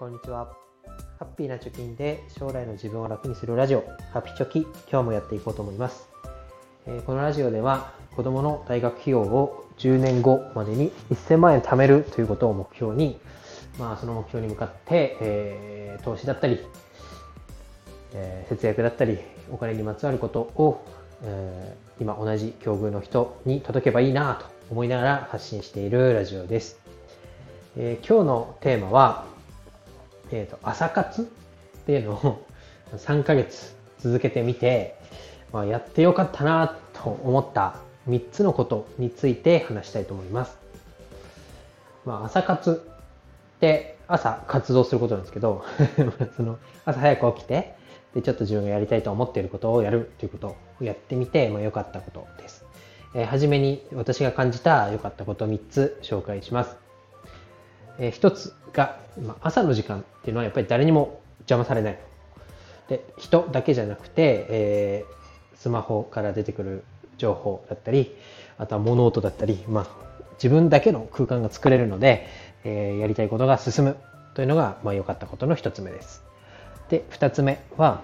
[0.00, 0.48] こんにちは。
[1.18, 3.84] ハッピーな貯金で将来の自分を楽にするラジオ、
[4.14, 4.60] ハッピーチョキ、
[4.90, 6.08] 今日もやっていこうと思います。
[6.86, 13.20] え、このラジオでは、子供の大学費用を10年後までに1000万円貯めるということを目標に、
[13.78, 16.60] まあ、その目標に向かって、えー、投資だったり、
[18.14, 19.18] えー、節約だったり、
[19.52, 20.82] お金にまつわることを、
[21.24, 26.80] えー、今同じ境遇の人に届けばいいなと思いながら発信しているラジオです。
[27.76, 29.29] えー、今日のテーマは、
[30.32, 31.24] えーと、朝活っ
[31.86, 32.46] ていうのを
[32.96, 34.96] 3ヶ月続けてみて、
[35.52, 37.76] まあ、やってよかったなと思った
[38.08, 40.58] 3つのことについて話したいと思います。
[42.04, 42.82] まあ、朝活
[43.56, 45.64] って朝活動することなんですけど
[46.36, 47.74] その朝早く起きて
[48.14, 52.64] でちょっと自分がやりたいと思っていることをやるということをやってみて、まあ、良かったことです。
[53.14, 56.89] えー、初めに私が感じた良かったこと3つ紹介します。
[58.00, 61.98] えー、一つが、まあ、朝の時間っていうのはやっぱり誰にも邪魔されない。
[62.88, 66.84] で、人だけじゃなくて、えー、スマホから出てくる
[67.18, 68.16] 情報だったり、
[68.58, 69.86] あとは物音だったり、まあ、
[70.34, 72.26] 自分だけの空間が作れるので、
[72.64, 73.96] えー、やりたいことが進む
[74.34, 76.22] というのが、まあ、かったことの一つ目です。
[76.88, 78.00] で、二つ目は、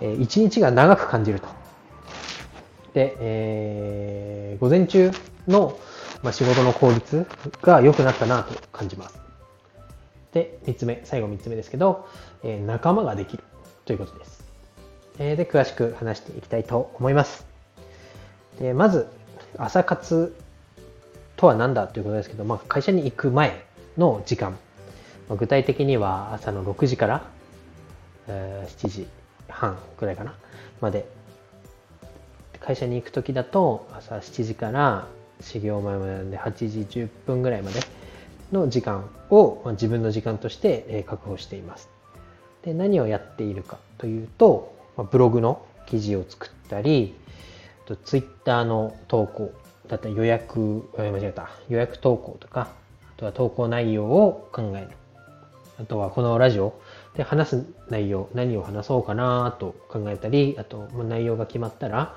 [0.00, 1.46] えー、一日が長く感じると。
[2.92, 5.10] で、えー、午前中
[5.48, 5.78] の
[6.24, 7.26] まあ、仕事の効率
[7.60, 9.20] が良くなったなと感じます。
[10.32, 12.08] で、3つ目、最後3つ目ですけど、
[12.42, 13.44] えー、仲間ができる
[13.84, 14.42] ということです。
[15.18, 17.46] えー、で、詳しく話していきたいと思います。
[18.58, 19.06] でまず、
[19.58, 20.34] 朝活
[21.36, 23.62] とは何だということですけど、まあ、会社に行く前
[23.98, 24.52] の時間、
[25.28, 27.26] まあ、具体的には朝の6時から、
[28.28, 29.06] えー、7時
[29.48, 30.34] 半くらいかな
[30.80, 31.06] まで
[32.60, 35.06] 会社に行く時だと朝7時から
[35.40, 37.80] 始業前までなんで8時10分ぐらいまで
[38.52, 41.88] の時間を自分の時間として確保しています。
[42.62, 44.74] で何をやっているかというと
[45.10, 47.14] ブログの記事を作ったり
[48.04, 49.52] ツイッターの投稿
[49.88, 51.50] だったり予約間違えた。
[51.68, 52.68] 予約投稿とか
[53.16, 54.88] あとは投稿内容を考える。
[55.78, 56.80] あとはこのラジオ
[57.16, 62.14] で話す内容何を話そうかなと考えたりあと内容が決まったら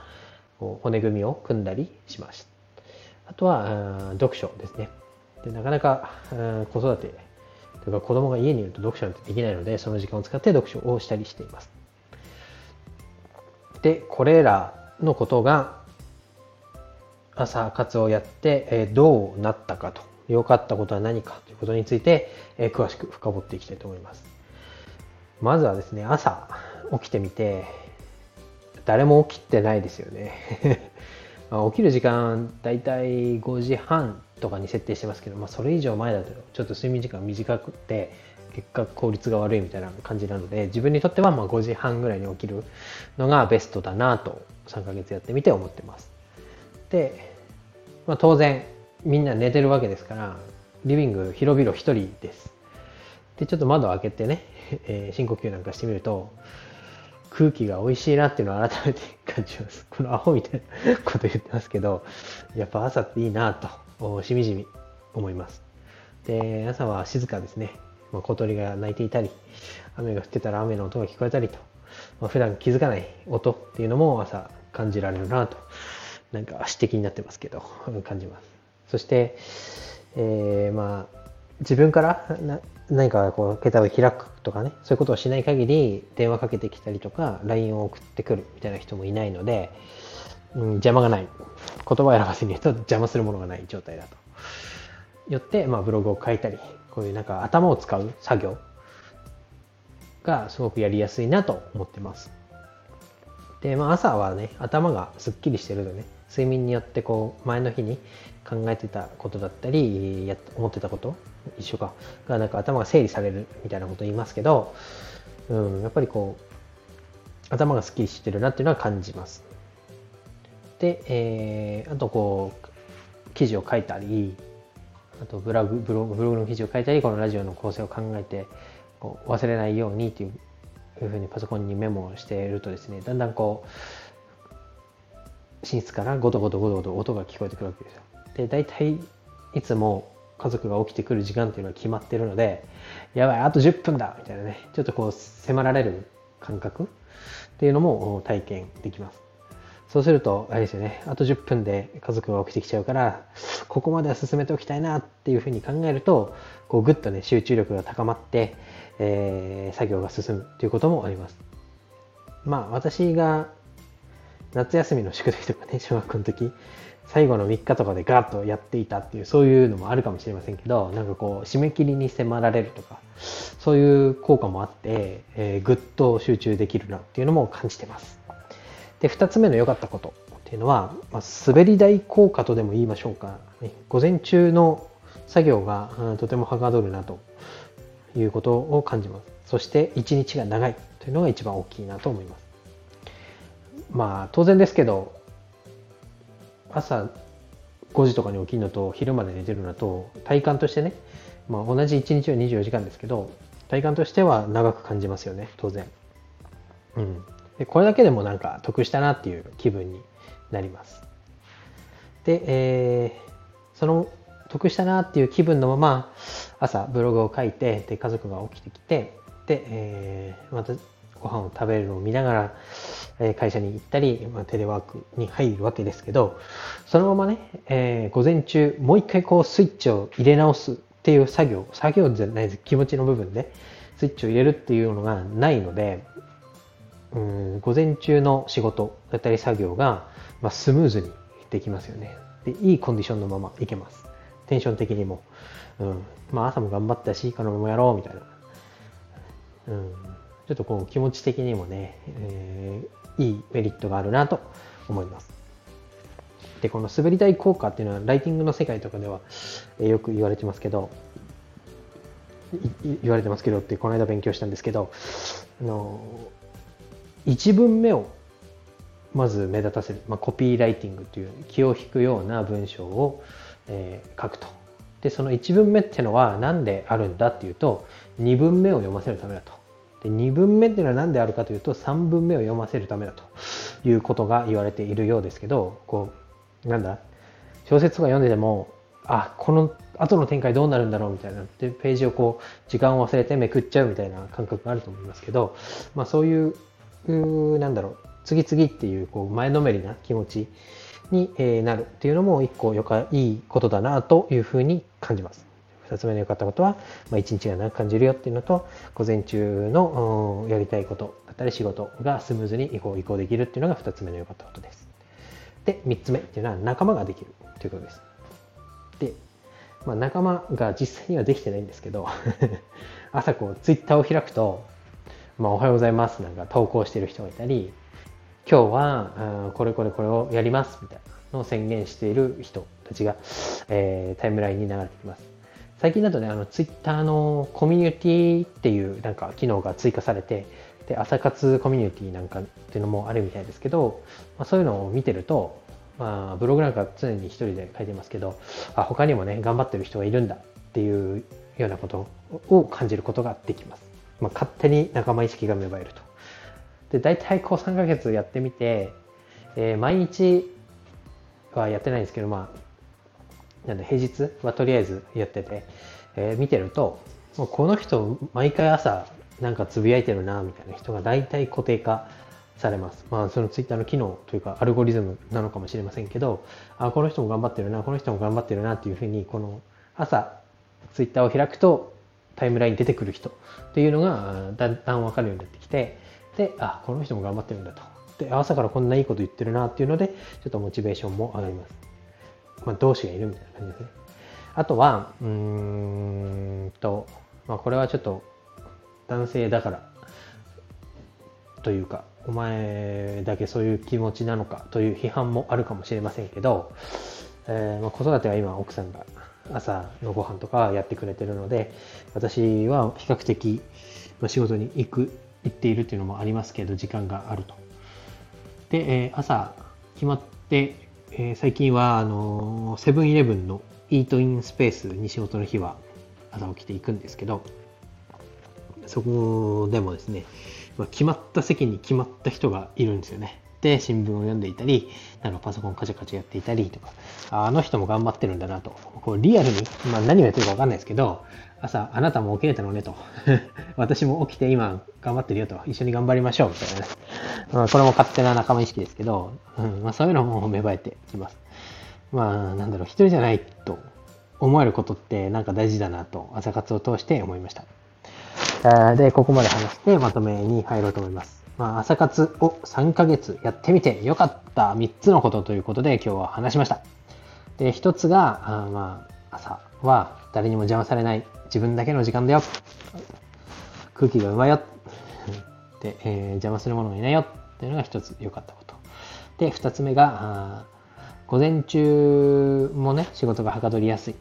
[0.60, 2.57] 骨組みを組んだりしました。
[3.28, 4.90] あとは読書ですね。
[5.44, 6.10] でなかなか
[6.74, 7.14] 子育て
[7.84, 11.70] というか子供が家にいると読書なんてできないのでその時間を使って読書をしたりしています。
[13.82, 15.78] でこれらのことが
[17.36, 24.24] 朝活をやってどうなったかと良かったことは何かということについて詳しく深掘っていきたいと思います。
[25.40, 26.50] まずはですね朝
[26.92, 27.66] 起きてみて
[28.86, 30.92] 誰も起きてないですよね、
[31.50, 38.14] 起きる時間大体5時半とかに設定してますけど、まあ、それ以上前だとちょっと睡眠時間短くて
[38.54, 42.64] 結果効率が悪いみたいな感じなので自分にとってはま5時半ぐらいに起きる
[43.18, 46.12] のがベストだなと3ヶ月やってみて思ってます。
[46.90, 47.34] で、
[48.08, 48.64] まあ、当然
[49.04, 50.38] みんな寝てるわけですから
[50.86, 52.52] リビング広々1人です。
[53.38, 54.44] でちょっと窓を開けてね、
[54.88, 56.32] えー、深呼吸なんかしてみると
[57.30, 59.86] 空気が美味しいなっていうのを改めて感じます。
[59.90, 62.06] このアホみたいなこと言ってますけど、
[62.56, 63.54] やっぱ朝っていいな
[64.00, 64.66] と、しみじみ
[65.14, 65.62] 思います。
[66.26, 67.72] で、朝は静かですね。
[68.12, 69.30] まあ、小鳥が鳴いていたり、
[69.96, 71.58] 雨が降ってたら雨の音が聞こえたりと、
[72.22, 75.58] まあ、普段気づかない音っていうのも朝感じられるなと、
[76.32, 77.62] なんか詩的になってますけど、
[78.04, 78.44] 感じます。
[78.90, 79.38] そして、
[80.16, 81.17] えー、まあ、
[81.62, 82.60] 自分からな
[82.90, 89.72] 何かこう携帯を開くとかねそういうことをしない限り電話かけてきたりとか LINE を送ってくるみたいな人もいないので、
[90.56, 91.28] うん、邪魔がない。
[91.88, 94.18] 言葉を選ばずに言うと邪魔するものがない状態だと。
[95.30, 96.58] よって、まあ、ブログを書いたり
[96.92, 98.58] こういうなんか頭を使う作業
[100.24, 102.32] がすごくやりやすいなと思ってます。
[103.62, 107.98] で、まあ、朝はね頭がすっきりしてるとね睡眠によってこう前の日に
[108.48, 111.16] 考えてたことだったりや思ってたこと
[111.60, 111.94] 一緒か
[112.28, 114.74] がなんか頭が整理されるみたいなこと言いますけど、
[115.50, 119.44] うん、やっぱりこう頭がすっきりしてるなっていうのは感じます。
[120.80, 124.36] で、えー、あとこう記事を書いたり
[125.22, 128.46] あとブログブログブログの記事を書いたりこのラジオの構成を考えて
[129.00, 130.32] こう忘れないようにっていう
[131.00, 133.68] ふうにパソコンにメモをしているとですねだんだんこう
[135.64, 138.02] 寝室からゴトゴトゴトゴト音が聞こえてくるわけですよ。
[138.38, 138.98] で大体
[139.54, 142.64] いつも家族が起きてくる時間っていうのは決まってるので
[143.16, 146.08] やばいあと10分だみたいなねちょっとこう迫られる
[146.40, 146.88] 感覚？
[147.58, 149.20] っていうのも体験できます。
[149.90, 153.26] そうすると、あれですよね、あと10分で家族が起きてきちゃうから、
[153.68, 156.36] ここまでは進めておきたいなっていうふうに考えると、
[156.68, 158.56] こうぐっとね、集中力が高まって、
[159.00, 161.38] えー、作業が進むということもあります。
[162.46, 163.48] まあ私が
[164.54, 166.52] 夏休みの宿題とかね、小学校の時、
[167.08, 173.00] 最後の3日とかでガーッとやっていたっていう、そういうのもあるかもしれませんけど、なんかこう、締め切りに迫られるとか、
[173.60, 178.20] そういう効果もあって、えー、ぐっと集中できるなっていうのも感じてます。
[179.00, 184.88] で、2つ目の良かったことっていうのは、まあ、滑り台効果とでも言いましょうか、ね、午前中の
[185.28, 187.20] 作業が、うん、とてもはかどるなと
[188.16, 189.24] いうことを感じます。
[189.46, 192.48] そして1日が長いというのが一番大きいなと思います。
[193.92, 195.14] まあ当然ですけど
[196.78, 197.10] 朝
[197.94, 200.94] 5時とかに起きるのと昼まで寝てるのと体感としてね、
[201.50, 203.32] まあ、同じ1日は24時間ですけど
[203.68, 205.86] 体感としては長く感じますよね当然。
[206.96, 207.24] うん、
[207.60, 210.02] でこれだけでもなんか得したなっていう気分に
[210.52, 211.04] なります。
[212.24, 214.08] で、えー、その
[214.50, 216.14] 得したなっていう気分のまま
[216.60, 219.14] 朝ブログを書いてで家族が起きてきて
[219.46, 220.74] で、えー、また
[221.22, 222.54] ご飯を食べるのを見ながら、
[223.20, 226.40] え会社に行ったり、まあ、テレワークに入るわけですけど、
[226.86, 227.38] そのままね、
[227.68, 233.52] えー、午前中、もう一回こうスイッチを入れ直すっていう作業、作業じゃないです、気持ちの部分で、
[233.98, 236.04] スイッチを入れるっていうのがないので、
[237.14, 240.08] うん午前中の仕事だったり作業が、
[240.42, 241.12] まあ、スムーズに
[241.50, 242.52] できますよねで。
[242.62, 244.06] いいコンディションのままいけます。
[244.48, 245.22] テンション的にも。
[245.80, 248.22] うん、まあ朝も頑張ったし、このままやろうみたいな。
[249.68, 249.94] うん、
[250.48, 254.40] ちょっとこう気持ち的にもね、えー、いいメリットがあるなと
[254.88, 255.30] 思います。
[256.62, 259.20] で、この滑り台効果っていうのはライティングの世界とかでは、
[259.80, 260.90] えー、よく言われてますけど、
[263.02, 264.90] 言われてますけどってこの間勉強したんですけど、
[265.62, 266.00] あの
[267.26, 268.08] 一文目を
[269.14, 273.24] まず目立たせる、まあ、コピーライティングという気を引くような文章を、
[273.68, 274.48] えー、書くと。
[275.02, 277.86] で、その一文目っていうのは何であるんだっていうと、
[278.18, 279.52] 二文目を読ませるためだと。
[280.08, 283.24] 2文目っていうのは何であるかというと3文目を読ませるためだと
[283.88, 286.12] いうことが言われているようですけどこ
[286.66, 287.00] うなんだ
[287.66, 288.70] 小説とか読んでても
[289.06, 295.56] あこの後の展開どうなるんだろうみたいなでページをこう時間を忘れてめくっちゃうみたいな感覚があると思いますけど、
[295.96, 296.56] まあ、そういう
[297.08, 300.48] うなんだろう次々っていうこう前のめりな気持ち
[301.12, 301.32] に
[301.64, 305.46] なるっていうのも一個よかいいことだなというふうに感じます。
[305.90, 306.76] 2つ目の良かったことは、
[307.10, 314.88] まあ、1日が長く感じるよっていうのと、午前中のやりたいことだったり仕事がスムーズに移行移行できるっていうのが2つ目の良かったことです。
[315.66, 317.28] で、3つ目っていうのは仲間ができる
[317.60, 318.02] ということです。
[319.00, 319.14] で、
[319.86, 322.08] まあ、仲間が実際にはできてないんですけど
[323.14, 324.64] 朝こうツイッターを開くと、
[325.38, 327.72] まあ、おはようございますなんか投稿してる人がいたり、
[328.50, 333.16] 今日はこれこれこれをやりますみたいなのを宣言している人たちが、
[333.68, 335.37] えー、タイムラインに流れてきます。
[335.80, 340.48] 最近だとね、あの、ツイッターのコミュニティっていうなんか機能が追加されて、
[340.88, 344.02] で、朝活コミュニティなんかっていうのもあるみたいですけど、
[344.40, 345.62] まあ、そういうのを見てると、
[346.00, 348.40] まあ、ブログなんか常に一人で書いてますけど、
[348.76, 350.40] あ、他にもね、頑張ってる人がいるんだっ
[350.74, 351.24] ていう
[351.58, 352.08] ようなこと
[352.50, 353.84] を感じることができます。
[354.20, 356.02] まあ、勝手に仲間意識が芽生えると。
[356.92, 358.94] で、大体こう3ヶ月やってみて、
[359.56, 360.50] えー、毎日
[361.54, 362.67] はやってないんですけど、まあ、
[363.68, 365.64] なんで平日はとりあえずやってて、
[366.16, 367.00] えー、見てると、
[367.38, 369.06] もうこの人毎回朝
[369.40, 372.08] なんかつぶやいてるなみたいな人が大体固定化
[372.58, 373.06] されます。
[373.12, 376.44] まあそのツイッターの機能というかアルゴリズムなのかもしれませんけど、
[376.80, 379.62] あ、この人も頑張ってるな、この人も頑張ってるなっていうふうに、この
[379.96, 380.34] 朝
[380.94, 381.94] ツイッターを開くと
[382.36, 386.00] タイムラインに出てくる人っていうのがだんだんわかるようになってきて、
[386.38, 387.82] で、あ、この人も頑張ってるんだと。
[388.18, 390.14] で、朝からこんないいこと言ってるなっていうので、ちょ
[390.48, 391.87] っとモチベーションも上がります。
[392.66, 393.88] まあ、同士がいるみたいな感じですね。
[394.56, 397.08] あとは、うーんと、
[397.48, 398.24] まあ、これはちょっと
[399.08, 399.90] 男性だから
[401.64, 406.72] というか、お前だけそういう気持ちなのかという批判もあるかもしれませんけど、
[407.48, 409.06] えー、まあ、子育ては今奥さんが
[409.54, 411.72] 朝のご飯とかやってくれてるので、
[412.14, 413.62] 私は比較的、
[414.28, 417.56] 仕事に行く、行っているっていうのもありますけど、時間があると。
[418.70, 419.54] で、えー、朝
[419.96, 425.78] 決まってえー、最近はあのセブンイレブンのイートインスペースに仕事の日は
[426.32, 427.44] 朝起きていくんですけど
[428.86, 430.26] そこでもですね、
[430.78, 433.42] まあ、決まった席に決まった人がいるんですよね。
[433.62, 434.88] で新聞を読んでいたり
[435.24, 436.92] なんかパソコンカチャカチャやっていたりとか
[437.32, 438.70] あの人も頑張ってるんだなと。
[439.02, 439.56] こうリアルに、
[439.92, 441.26] まあ、何をやってるか分かんないですけど
[441.60, 442.96] 朝あなたも起きれたのねと。
[443.76, 446.88] 私も起きて今頑張ってるよと一緒に頑張りましょうみたいなね
[447.52, 451.38] まあ、これも勝手な仲間意識ですけど、うんまあ、そういうのも芽生えてきます。
[452.12, 453.80] まあ、なんだろう、一人じゃないと
[454.40, 458.96] 思えることってなんか大事だなと朝活を通して思いました。
[458.96, 461.44] で、ここまで話してまとめに入ろうと思います。
[461.58, 466.82] まあ、朝活を3ヶ月やってみてよかった3つのことということで今日は話しました。
[467.58, 472.42] で、1つが、あまあ、朝は誰にも邪魔されない自分だけの時間だよ。
[473.94, 474.62] 空気がうまいよ。
[475.82, 477.26] で、えー、邪魔するものがいないよっ
[477.60, 478.76] ていうのが1つ良かったこと。
[479.38, 480.66] で、2つ目が、
[481.28, 484.16] 午前中もね、仕事がはかどりやすい。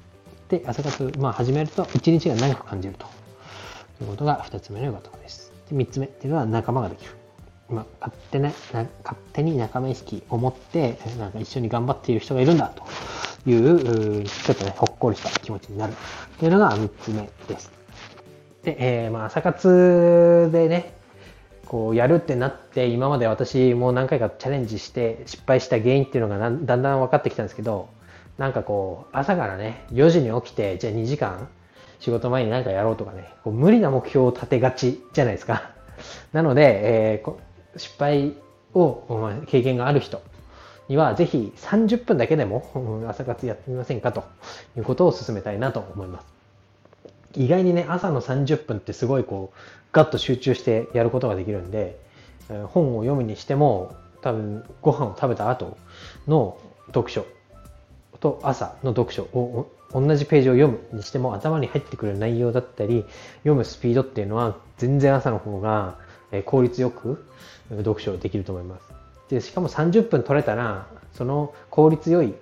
[0.48, 3.06] で、朝活、まあ、始めると1日が長く感じると
[3.98, 5.52] ということが2つ目の良かったことです。
[5.70, 7.12] で3つ目っていうのは仲間ができる。
[7.68, 8.88] まあ、勝手な勝
[9.32, 12.84] 手に仲間意識を持ってなんか一緒に頑張っている人がいるんだと
[13.50, 15.94] いうちょっとねほっこりした気持ちになる
[16.38, 17.72] というのが3つ目です。
[18.62, 20.96] で、えー、まあ朝活でね
[21.66, 27.88] こうやるってなって今まで私も何回かチャレンジして失敗した原因っていうのがだんだん分かってきたんですけど
[28.38, 31.49] なんかこう朝からね4時に起きてじゃあ2時間
[31.99, 35.70] 仕事前に何かやろうとかねこう無理な目標を立てがちじゃないですか。
[36.32, 36.80] なので、
[37.14, 38.35] えー、失敗
[38.75, 40.20] を経験がある人
[40.88, 44.25] にはぜひ30分だけでも朝活やってみませんかと
[44.76, 46.36] いうことを勧めたいなと思います。
[47.37, 49.59] 意外にね朝の30分ってすごいこう
[49.93, 51.99] ガッと集中してやることができるんで
[52.49, 55.76] 本を読むにしても多分ご飯を食べた後
[56.26, 57.26] の読書
[58.21, 63.05] と朝の読書を同じページを読むにしても頭に入ってくる内容だったり
[63.38, 65.97] 読むスピードっていうのは全然朝の方が
[66.45, 67.25] 効率よく
[67.71, 68.83] 読書できると思います。
[69.28, 72.35] でしかも30分取れたらその効率よい、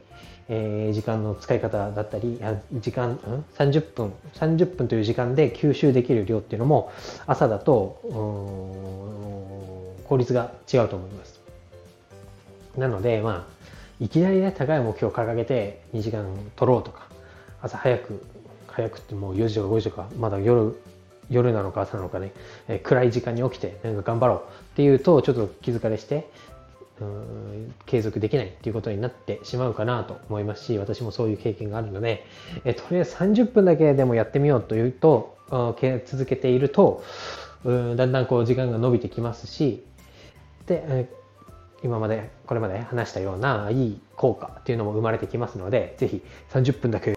[0.49, 2.39] えー、時間の使い方だったり
[2.75, 6.93] 時間、うん、30分30分という時間で吸収できる量っていうのも
[7.27, 7.99] 朝だと
[10.07, 11.41] 効率が違うと思います。
[12.77, 13.55] なのでまあ
[14.01, 17.07] いきなりね高い目標を掲げて2時間取ろうとか
[17.63, 18.25] 朝早く
[18.67, 20.77] 早くってもう4時とか5時とかまだ夜
[21.31, 22.33] 夜なのか朝なのかね、
[22.69, 24.41] えー、暗い時間に起きてなんか頑張ろうっ
[24.77, 26.29] ていうとちょっと気疲れして
[27.01, 32.25] うん継続できないっていうことになってしまうかなと思いますし私もそういう経験があるので、
[32.65, 35.37] え、とりあえず30分だけでもやってみようというと
[36.07, 37.03] 続けていると
[37.65, 39.83] うんだんだんこう時間が伸びてきますし
[40.67, 41.09] で、
[41.83, 47.15] 今までこれまで話したようないい効果っていうのも生まれてきますのでぜひ30分だけ